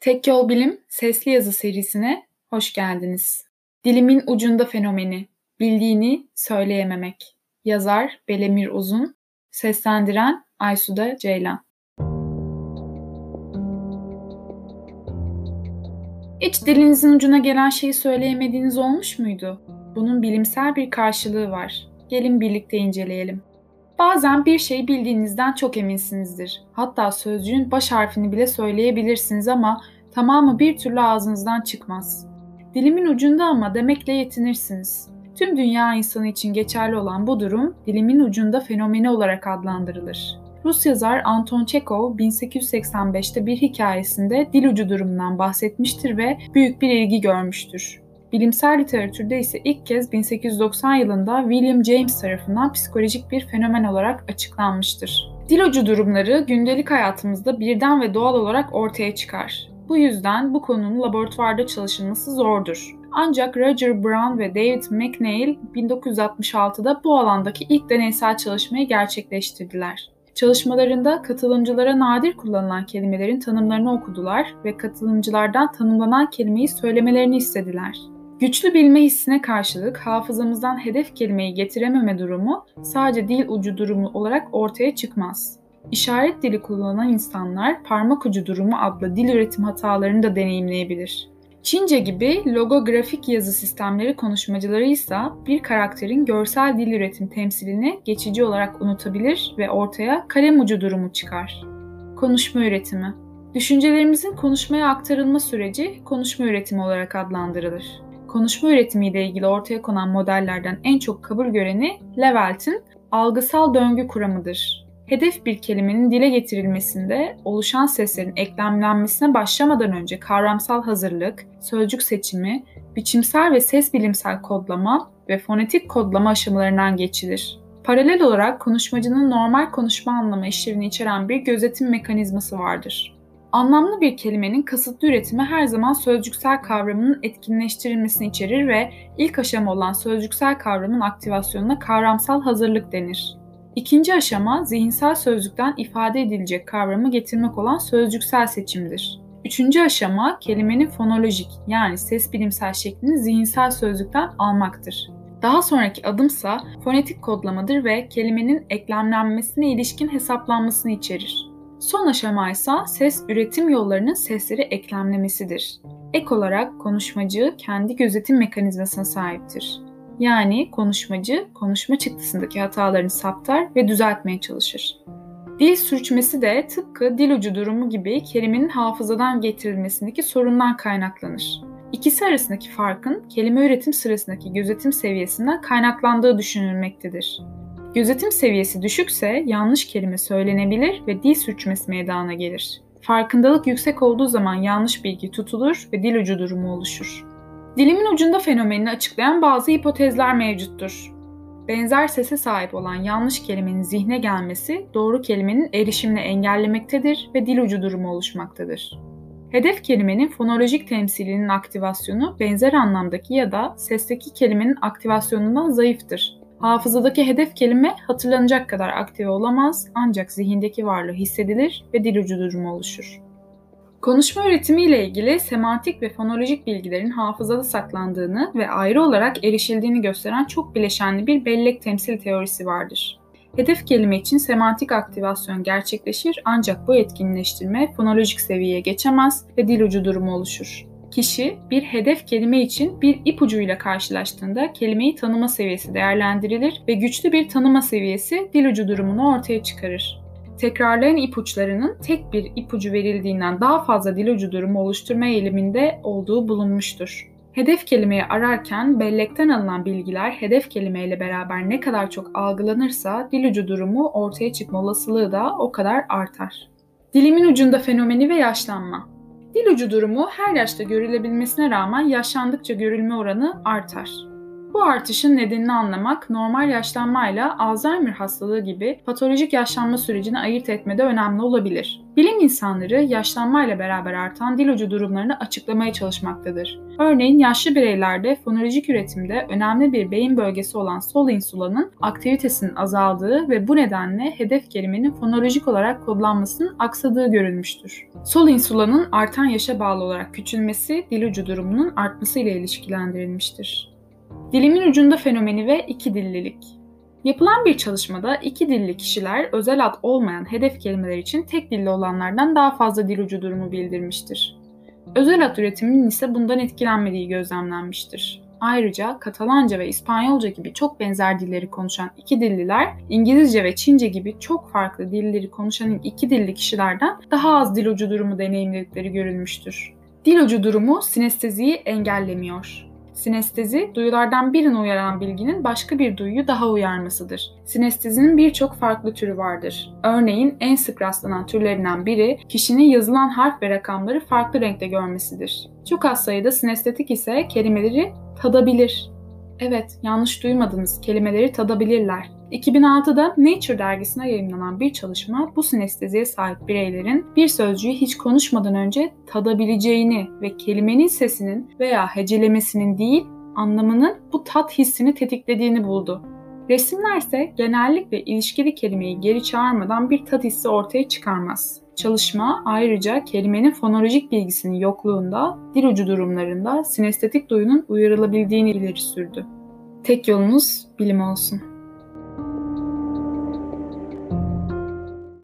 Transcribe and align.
Tek 0.00 0.26
Yol 0.26 0.48
Bilim 0.48 0.80
sesli 0.88 1.30
yazı 1.30 1.52
serisine 1.52 2.26
hoş 2.50 2.72
geldiniz. 2.72 3.44
Dilimin 3.84 4.22
ucunda 4.26 4.64
fenomeni, 4.64 5.28
bildiğini 5.60 6.26
söyleyememek. 6.34 7.36
Yazar 7.64 8.20
Belemir 8.28 8.68
Uzun, 8.68 9.16
seslendiren 9.50 10.44
Aysuda 10.58 11.16
Ceylan. 11.16 11.64
Hiç 16.40 16.66
dilinizin 16.66 17.12
ucuna 17.12 17.38
gelen 17.38 17.70
şeyi 17.70 17.94
söyleyemediğiniz 17.94 18.78
olmuş 18.78 19.18
muydu? 19.18 19.62
Bunun 19.96 20.22
bilimsel 20.22 20.76
bir 20.76 20.90
karşılığı 20.90 21.50
var. 21.50 21.86
Gelin 22.08 22.40
birlikte 22.40 22.76
inceleyelim. 22.76 23.49
Bazen 24.00 24.44
bir 24.44 24.58
şeyi 24.58 24.88
bildiğinizden 24.88 25.52
çok 25.52 25.76
eminsinizdir. 25.76 26.62
Hatta 26.72 27.12
sözcüğün 27.12 27.70
baş 27.70 27.92
harfini 27.92 28.32
bile 28.32 28.46
söyleyebilirsiniz 28.46 29.48
ama 29.48 29.80
tamamı 30.14 30.58
bir 30.58 30.76
türlü 30.76 31.00
ağzınızdan 31.00 31.60
çıkmaz. 31.60 32.26
Dilimin 32.74 33.06
ucunda 33.06 33.44
ama 33.44 33.74
demekle 33.74 34.12
yetinirsiniz. 34.12 35.08
Tüm 35.38 35.56
dünya 35.56 35.94
insanı 35.94 36.28
için 36.28 36.52
geçerli 36.52 36.96
olan 36.96 37.26
bu 37.26 37.40
durum 37.40 37.74
dilimin 37.86 38.20
ucunda 38.20 38.60
fenomeni 38.60 39.10
olarak 39.10 39.46
adlandırılır. 39.46 40.40
Rus 40.64 40.86
yazar 40.86 41.22
Anton 41.24 41.64
Chekhov 41.64 42.16
1885'te 42.16 43.46
bir 43.46 43.56
hikayesinde 43.56 44.48
dil 44.52 44.64
ucu 44.64 44.88
durumundan 44.88 45.38
bahsetmiştir 45.38 46.16
ve 46.16 46.38
büyük 46.54 46.82
bir 46.82 46.90
ilgi 46.90 47.20
görmüştür. 47.20 48.09
Bilimsel 48.32 48.78
literatürde 48.78 49.38
ise 49.38 49.60
ilk 49.64 49.86
kez 49.86 50.12
1890 50.12 50.94
yılında 50.94 51.42
William 51.50 51.84
James 51.84 52.20
tarafından 52.20 52.72
psikolojik 52.72 53.30
bir 53.30 53.46
fenomen 53.46 53.84
olarak 53.84 54.24
açıklanmıştır. 54.28 55.30
Dil 55.48 55.60
ucu 55.60 55.86
durumları 55.86 56.44
gündelik 56.48 56.90
hayatımızda 56.90 57.60
birden 57.60 58.00
ve 58.00 58.14
doğal 58.14 58.34
olarak 58.34 58.74
ortaya 58.74 59.14
çıkar. 59.14 59.70
Bu 59.88 59.96
yüzden 59.96 60.54
bu 60.54 60.62
konunun 60.62 61.02
laboratuvarda 61.02 61.66
çalışılması 61.66 62.34
zordur. 62.34 62.96
Ancak 63.12 63.56
Roger 63.56 64.04
Brown 64.04 64.38
ve 64.38 64.54
David 64.54 64.82
McNeil 64.90 65.56
1966'da 65.74 67.00
bu 67.04 67.18
alandaki 67.18 67.66
ilk 67.68 67.90
deneysel 67.90 68.36
çalışmayı 68.36 68.88
gerçekleştirdiler. 68.88 70.10
Çalışmalarında 70.34 71.22
katılımcılara 71.22 71.98
nadir 71.98 72.36
kullanılan 72.36 72.86
kelimelerin 72.86 73.40
tanımlarını 73.40 73.92
okudular 73.92 74.54
ve 74.64 74.76
katılımcılardan 74.76 75.72
tanımlanan 75.72 76.30
kelimeyi 76.30 76.68
söylemelerini 76.68 77.36
istediler. 77.36 77.96
Güçlü 78.40 78.74
bilme 78.74 79.02
hissine 79.02 79.42
karşılık 79.42 79.96
hafızamızdan 79.98 80.84
hedef 80.84 81.16
kelimeyi 81.16 81.54
getirememe 81.54 82.18
durumu 82.18 82.66
sadece 82.82 83.28
dil 83.28 83.48
ucu 83.48 83.76
durumu 83.76 84.10
olarak 84.14 84.48
ortaya 84.52 84.94
çıkmaz. 84.94 85.58
İşaret 85.90 86.42
dili 86.42 86.62
kullanan 86.62 87.08
insanlar 87.08 87.82
parmak 87.82 88.26
ucu 88.26 88.46
durumu 88.46 88.76
adlı 88.80 89.16
dil 89.16 89.28
üretim 89.28 89.64
hatalarını 89.64 90.22
da 90.22 90.36
deneyimleyebilir. 90.36 91.28
Çince 91.62 91.98
gibi 91.98 92.54
logografik 92.54 93.28
yazı 93.28 93.52
sistemleri 93.52 94.16
konuşmacıları 94.16 94.84
ise 94.84 95.18
bir 95.46 95.62
karakterin 95.62 96.24
görsel 96.24 96.78
dil 96.78 96.92
üretim 96.92 97.28
temsilini 97.28 98.00
geçici 98.04 98.44
olarak 98.44 98.82
unutabilir 98.82 99.54
ve 99.58 99.70
ortaya 99.70 100.28
kalem 100.28 100.60
ucu 100.60 100.80
durumu 100.80 101.12
çıkar. 101.12 101.64
Konuşma 102.16 102.64
üretimi 102.64 103.14
Düşüncelerimizin 103.54 104.36
konuşmaya 104.36 104.88
aktarılma 104.88 105.40
süreci 105.40 106.00
konuşma 106.04 106.46
üretimi 106.46 106.82
olarak 106.82 107.16
adlandırılır. 107.16 108.09
Konuşma 108.32 108.70
üretimiyle 108.70 109.26
ilgili 109.26 109.46
ortaya 109.46 109.82
konan 109.82 110.08
modellerden 110.08 110.78
en 110.84 110.98
çok 110.98 111.22
kabul 111.22 111.46
göreni 111.46 112.00
Levelt'in 112.18 112.82
algısal 113.10 113.74
döngü 113.74 114.08
kuramıdır. 114.08 114.86
Hedef 115.06 115.46
bir 115.46 115.58
kelimenin 115.58 116.10
dile 116.10 116.28
getirilmesinde 116.28 117.36
oluşan 117.44 117.86
seslerin 117.86 118.32
eklemlenmesine 118.36 119.34
başlamadan 119.34 119.92
önce 119.92 120.20
kavramsal 120.20 120.82
hazırlık, 120.82 121.46
sözcük 121.60 122.02
seçimi, 122.02 122.64
biçimsel 122.96 123.52
ve 123.52 123.60
ses 123.60 123.94
bilimsel 123.94 124.42
kodlama 124.42 125.10
ve 125.28 125.38
fonetik 125.38 125.88
kodlama 125.88 126.30
aşamalarından 126.30 126.96
geçilir. 126.96 127.60
Paralel 127.84 128.22
olarak 128.22 128.60
konuşmacının 128.60 129.30
normal 129.30 129.70
konuşma 129.70 130.12
anlama 130.12 130.46
işlevini 130.46 130.86
içeren 130.86 131.28
bir 131.28 131.36
gözetim 131.36 131.90
mekanizması 131.90 132.58
vardır. 132.58 133.19
Anlamlı 133.52 134.00
bir 134.00 134.16
kelimenin 134.16 134.62
kasıtlı 134.62 135.08
üretimi 135.08 135.42
her 135.42 135.66
zaman 135.66 135.92
sözcüksel 135.92 136.62
kavramının 136.62 137.18
etkinleştirilmesini 137.22 138.28
içerir 138.28 138.68
ve 138.68 138.92
ilk 139.18 139.38
aşama 139.38 139.72
olan 139.72 139.92
sözcüksel 139.92 140.58
kavramın 140.58 141.00
aktivasyonuna 141.00 141.78
kavramsal 141.78 142.42
hazırlık 142.42 142.92
denir. 142.92 143.36
İkinci 143.76 144.14
aşama 144.14 144.64
zihinsel 144.64 145.14
sözcükten 145.14 145.74
ifade 145.76 146.20
edilecek 146.20 146.68
kavramı 146.68 147.10
getirmek 147.10 147.58
olan 147.58 147.78
sözcüksel 147.78 148.46
seçimdir. 148.46 149.20
Üçüncü 149.44 149.80
aşama 149.80 150.38
kelimenin 150.38 150.86
fonolojik 150.86 151.50
yani 151.66 151.98
ses 151.98 152.32
bilimsel 152.32 152.72
şeklini 152.72 153.18
zihinsel 153.18 153.70
sözlükten 153.70 154.30
almaktır. 154.38 155.10
Daha 155.42 155.62
sonraki 155.62 156.06
adımsa 156.06 156.60
fonetik 156.84 157.22
kodlamadır 157.22 157.84
ve 157.84 158.08
kelimenin 158.08 158.66
eklemlenmesine 158.70 159.72
ilişkin 159.72 160.08
hesaplanmasını 160.08 160.92
içerir. 160.92 161.49
Son 161.80 162.06
aşama 162.06 162.50
ise 162.50 162.72
ses 162.86 163.24
üretim 163.28 163.68
yollarının 163.68 164.14
sesleri 164.14 164.62
eklemlemesidir. 164.62 165.80
Ek 166.14 166.34
olarak 166.34 166.80
konuşmacı 166.80 167.54
kendi 167.58 167.96
gözetim 167.96 168.38
mekanizmasına 168.38 169.04
sahiptir. 169.04 169.80
Yani 170.18 170.70
konuşmacı 170.70 171.46
konuşma 171.54 171.98
çıktısındaki 171.98 172.60
hatalarını 172.60 173.10
saptar 173.10 173.74
ve 173.76 173.88
düzeltmeye 173.88 174.40
çalışır. 174.40 174.98
Dil 175.58 175.76
sürçmesi 175.76 176.42
de 176.42 176.66
tıpkı 176.66 177.18
dil 177.18 177.30
ucu 177.30 177.54
durumu 177.54 177.88
gibi 177.88 178.24
kelimenin 178.24 178.68
hafızadan 178.68 179.40
getirilmesindeki 179.40 180.22
sorundan 180.22 180.76
kaynaklanır. 180.76 181.62
İkisi 181.92 182.24
arasındaki 182.24 182.70
farkın 182.70 183.28
kelime 183.28 183.66
üretim 183.66 183.92
sırasındaki 183.92 184.52
gözetim 184.52 184.92
seviyesinden 184.92 185.60
kaynaklandığı 185.60 186.38
düşünülmektedir. 186.38 187.40
Gözetim 187.94 188.32
seviyesi 188.32 188.82
düşükse 188.82 189.44
yanlış 189.46 189.86
kelime 189.86 190.18
söylenebilir 190.18 191.02
ve 191.06 191.22
dil 191.22 191.34
sürçmesi 191.34 191.90
meydana 191.90 192.34
gelir. 192.34 192.80
Farkındalık 193.00 193.66
yüksek 193.66 194.02
olduğu 194.02 194.26
zaman 194.26 194.54
yanlış 194.54 195.04
bilgi 195.04 195.30
tutulur 195.30 195.88
ve 195.92 196.02
dil 196.02 196.14
ucu 196.14 196.38
durumu 196.38 196.72
oluşur. 196.72 197.26
Dilimin 197.76 198.14
ucunda 198.14 198.38
fenomenini 198.38 198.90
açıklayan 198.90 199.42
bazı 199.42 199.70
hipotezler 199.70 200.36
mevcuttur. 200.36 201.12
Benzer 201.68 202.08
sese 202.08 202.36
sahip 202.36 202.74
olan 202.74 202.94
yanlış 202.94 203.42
kelimenin 203.42 203.82
zihne 203.82 204.18
gelmesi 204.18 204.86
doğru 204.94 205.22
kelimenin 205.22 205.70
erişimini 205.72 206.20
engellemektedir 206.20 207.30
ve 207.34 207.46
dil 207.46 207.58
ucu 207.58 207.82
durumu 207.82 208.10
oluşmaktadır. 208.10 208.98
Hedef 209.50 209.82
kelimenin 209.82 210.28
fonolojik 210.28 210.88
temsilinin 210.88 211.48
aktivasyonu 211.48 212.36
benzer 212.40 212.72
anlamdaki 212.72 213.34
ya 213.34 213.52
da 213.52 213.74
sesteki 213.76 214.32
kelimenin 214.34 214.76
aktivasyonundan 214.82 215.70
zayıftır. 215.70 216.39
Hafızadaki 216.60 217.26
hedef 217.26 217.56
kelime 217.56 217.96
hatırlanacak 218.06 218.68
kadar 218.68 218.88
aktive 218.88 219.28
olamaz 219.28 219.88
ancak 219.94 220.32
zihindeki 220.32 220.86
varlığı 220.86 221.12
hissedilir 221.12 221.84
ve 221.94 222.04
dil 222.04 222.16
ucu 222.16 222.38
durumu 222.38 222.72
oluşur. 222.72 223.20
Konuşma 224.02 224.44
öğretimi 224.44 224.84
ile 224.84 225.06
ilgili 225.06 225.40
semantik 225.40 226.02
ve 226.02 226.08
fonolojik 226.08 226.66
bilgilerin 226.66 227.10
hafızada 227.10 227.64
saklandığını 227.64 228.52
ve 228.54 228.70
ayrı 228.70 229.02
olarak 229.02 229.44
erişildiğini 229.44 230.00
gösteren 230.02 230.44
çok 230.44 230.74
bileşenli 230.74 231.26
bir 231.26 231.44
bellek 231.44 231.82
temsil 231.82 232.18
teorisi 232.18 232.66
vardır. 232.66 233.20
Hedef 233.56 233.86
kelime 233.86 234.18
için 234.18 234.38
semantik 234.38 234.92
aktivasyon 234.92 235.62
gerçekleşir 235.62 236.42
ancak 236.44 236.88
bu 236.88 236.94
etkinleştirme 236.94 237.92
fonolojik 237.92 238.40
seviyeye 238.40 238.80
geçemez 238.80 239.44
ve 239.58 239.68
dil 239.68 239.80
ucu 239.80 240.04
durumu 240.04 240.34
oluşur. 240.34 240.89
Kişi 241.10 241.58
bir 241.70 241.82
hedef 241.82 242.26
kelime 242.26 242.60
için 242.62 243.00
bir 243.00 243.20
ipucuyla 243.24 243.78
karşılaştığında 243.78 244.72
kelimeyi 244.72 245.14
tanıma 245.14 245.48
seviyesi 245.48 245.94
değerlendirilir 245.94 246.82
ve 246.88 246.94
güçlü 246.94 247.32
bir 247.32 247.48
tanıma 247.48 247.82
seviyesi 247.82 248.50
dil 248.54 248.64
ucu 248.64 248.88
durumunu 248.88 249.28
ortaya 249.28 249.62
çıkarır 249.62 250.20
tekrarlayan 250.60 251.16
ipuçlarının 251.16 251.96
tek 252.02 252.32
bir 252.32 252.52
ipucu 252.56 252.92
verildiğinden 252.92 253.60
daha 253.60 253.84
fazla 253.84 254.16
dil 254.16 254.28
ucu 254.28 254.52
durumu 254.52 254.80
oluşturma 254.80 255.26
eğiliminde 255.26 256.00
olduğu 256.02 256.48
bulunmuştur. 256.48 257.30
Hedef 257.52 257.86
kelimeyi 257.86 258.24
ararken 258.24 259.00
bellekten 259.00 259.48
alınan 259.48 259.84
bilgiler 259.84 260.30
hedef 260.30 260.70
kelimeyle 260.70 261.20
beraber 261.20 261.68
ne 261.68 261.80
kadar 261.80 262.10
çok 262.10 262.30
algılanırsa 262.34 263.28
dil 263.32 263.44
ucu 263.44 263.68
durumu 263.68 264.08
ortaya 264.08 264.52
çıkma 264.52 264.80
olasılığı 264.80 265.32
da 265.32 265.56
o 265.58 265.72
kadar 265.72 266.04
artar. 266.08 266.68
Dilimin 267.14 267.44
ucunda 267.44 267.78
fenomeni 267.78 268.28
ve 268.28 268.34
yaşlanma. 268.34 269.08
Dil 269.54 269.66
ucu 269.72 269.90
durumu 269.90 270.28
her 270.30 270.54
yaşta 270.54 270.82
görülebilmesine 270.82 271.70
rağmen 271.70 272.00
yaşlandıkça 272.00 272.74
görülme 272.74 273.14
oranı 273.14 273.62
artar. 273.64 274.29
Bu 274.80 274.84
artışın 274.84 275.36
nedenini 275.36 275.72
anlamak 275.72 276.30
normal 276.30 276.68
yaşlanmayla 276.68 277.58
Alzheimer 277.58 278.12
hastalığı 278.12 278.60
gibi 278.60 279.00
patolojik 279.06 279.52
yaşlanma 279.52 279.98
sürecini 279.98 280.38
ayırt 280.38 280.68
etmede 280.68 281.02
önemli 281.02 281.42
olabilir. 281.42 282.02
Bilim 282.16 282.40
insanları 282.40 283.02
yaşlanmayla 283.02 283.78
beraber 283.78 284.12
artan 284.12 284.58
dil 284.58 284.68
ucu 284.68 284.90
durumlarını 284.90 285.38
açıklamaya 285.38 285.92
çalışmaktadır. 285.92 286.80
Örneğin 286.98 287.38
yaşlı 287.38 287.74
bireylerde 287.74 288.36
fonolojik 288.44 288.88
üretimde 288.88 289.46
önemli 289.50 289.92
bir 289.92 290.10
beyin 290.10 290.36
bölgesi 290.36 290.78
olan 290.78 290.98
sol 290.98 291.28
insulanın 291.28 291.92
aktivitesinin 292.00 292.74
azaldığı 292.74 293.48
ve 293.48 293.68
bu 293.68 293.76
nedenle 293.76 294.34
hedef 294.38 294.70
kelimenin 294.70 295.12
fonolojik 295.12 295.68
olarak 295.68 296.06
kodlanmasının 296.06 296.76
aksadığı 296.78 297.30
görülmüştür. 297.30 298.08
Sol 298.24 298.48
insulanın 298.48 299.08
artan 299.12 299.44
yaşa 299.44 299.80
bağlı 299.80 300.04
olarak 300.04 300.34
küçülmesi 300.34 301.06
dil 301.10 301.22
ucu 301.22 301.46
durumunun 301.46 301.92
artması 301.96 302.38
ile 302.38 302.52
ilişkilendirilmiştir. 302.52 303.89
Dilimin 304.52 304.90
ucunda 304.90 305.16
fenomeni 305.16 305.66
ve 305.66 305.84
iki 305.86 306.14
dillilik. 306.14 306.64
Yapılan 307.24 307.64
bir 307.64 307.76
çalışmada 307.76 308.36
iki 308.36 308.68
dilli 308.68 308.96
kişiler 308.96 309.48
özel 309.52 309.86
ad 309.86 309.94
olmayan 310.02 310.52
hedef 310.52 310.80
kelimeler 310.80 311.18
için 311.18 311.42
tek 311.42 311.70
dilli 311.70 311.90
olanlardan 311.90 312.56
daha 312.56 312.76
fazla 312.76 313.08
dil 313.08 313.18
ucu 313.18 313.42
durumu 313.42 313.72
bildirmiştir. 313.72 314.56
Özel 315.16 315.46
ad 315.46 315.56
üretiminin 315.56 316.08
ise 316.08 316.34
bundan 316.34 316.58
etkilenmediği 316.58 317.28
gözlemlenmiştir. 317.28 318.42
Ayrıca 318.60 319.18
Katalanca 319.18 319.78
ve 319.78 319.88
İspanyolca 319.88 320.48
gibi 320.48 320.74
çok 320.74 321.00
benzer 321.00 321.40
dilleri 321.40 321.70
konuşan 321.70 322.10
iki 322.16 322.40
dilliler, 322.40 322.88
İngilizce 323.08 323.64
ve 323.64 323.74
Çince 323.74 324.06
gibi 324.06 324.36
çok 324.40 324.70
farklı 324.72 325.12
dilleri 325.12 325.50
konuşan 325.50 326.00
iki 326.04 326.30
dilli 326.30 326.54
kişilerden 326.54 327.16
daha 327.30 327.56
az 327.56 327.76
dil 327.76 327.86
ucu 327.86 328.10
durumu 328.10 328.38
deneyimledikleri 328.38 329.12
görülmüştür. 329.12 329.94
Dil 330.24 330.38
ucu 330.38 330.62
durumu 330.62 331.02
sinesteziyi 331.02 331.74
engellemiyor. 331.74 332.89
Sinestezi, 333.20 333.90
duyulardan 333.94 334.52
birini 334.52 334.78
uyaran 334.78 335.20
bilginin 335.20 335.64
başka 335.64 335.98
bir 335.98 336.16
duyuyu 336.16 336.46
daha 336.46 336.68
uyarmasıdır. 336.68 337.50
Sinestezinin 337.64 338.36
birçok 338.36 338.74
farklı 338.74 339.14
türü 339.14 339.36
vardır. 339.36 339.94
Örneğin 340.02 340.56
en 340.60 340.76
sık 340.76 341.02
rastlanan 341.02 341.46
türlerinden 341.46 342.06
biri, 342.06 342.38
kişinin 342.48 342.84
yazılan 342.84 343.28
harf 343.28 343.62
ve 343.62 343.70
rakamları 343.70 344.20
farklı 344.20 344.60
renkte 344.60 344.86
görmesidir. 344.86 345.68
Çok 345.88 346.04
az 346.04 346.24
sayıda 346.24 346.52
sinestetik 346.52 347.10
ise 347.10 347.48
kelimeleri 347.48 348.12
tadabilir. 348.42 349.10
Evet, 349.58 349.98
yanlış 350.02 350.42
duymadınız, 350.42 351.00
kelimeleri 351.00 351.52
tadabilirler. 351.52 352.39
2006'da 352.52 353.34
Nature 353.38 353.78
dergisine 353.78 354.30
yayınlanan 354.30 354.80
bir 354.80 354.92
çalışma 354.92 355.52
bu 355.56 355.62
sinesteziye 355.62 356.24
sahip 356.24 356.68
bireylerin 356.68 357.26
bir 357.36 357.48
sözcüğü 357.48 357.90
hiç 357.90 358.16
konuşmadan 358.16 358.74
önce 358.74 359.14
tadabileceğini 359.26 360.28
ve 360.42 360.56
kelimenin 360.56 361.06
sesinin 361.06 361.70
veya 361.80 362.06
hecelemesinin 362.06 362.98
değil 362.98 363.26
anlamının 363.56 364.16
bu 364.32 364.44
tat 364.44 364.78
hissini 364.78 365.14
tetiklediğini 365.14 365.84
buldu. 365.84 366.22
Resimler 366.70 367.16
ise 367.16 367.52
genellikle 367.56 368.24
ilişkili 368.24 368.74
kelimeyi 368.74 369.20
geri 369.20 369.42
çağırmadan 369.42 370.10
bir 370.10 370.24
tat 370.24 370.44
hissi 370.44 370.68
ortaya 370.68 371.08
çıkarmaz. 371.08 371.80
Çalışma 371.96 372.62
ayrıca 372.64 373.24
kelimenin 373.24 373.70
fonolojik 373.70 374.32
bilgisinin 374.32 374.76
yokluğunda 374.76 375.58
dil 375.74 375.84
ucu 375.84 376.06
durumlarında 376.06 376.84
sinestetik 376.84 377.50
duyunun 377.50 377.84
uyarılabildiğini 377.88 378.70
ileri 378.70 379.00
sürdü. 379.00 379.46
Tek 380.04 380.28
yolunuz 380.28 380.88
bilim 380.98 381.20
olsun. 381.20 381.69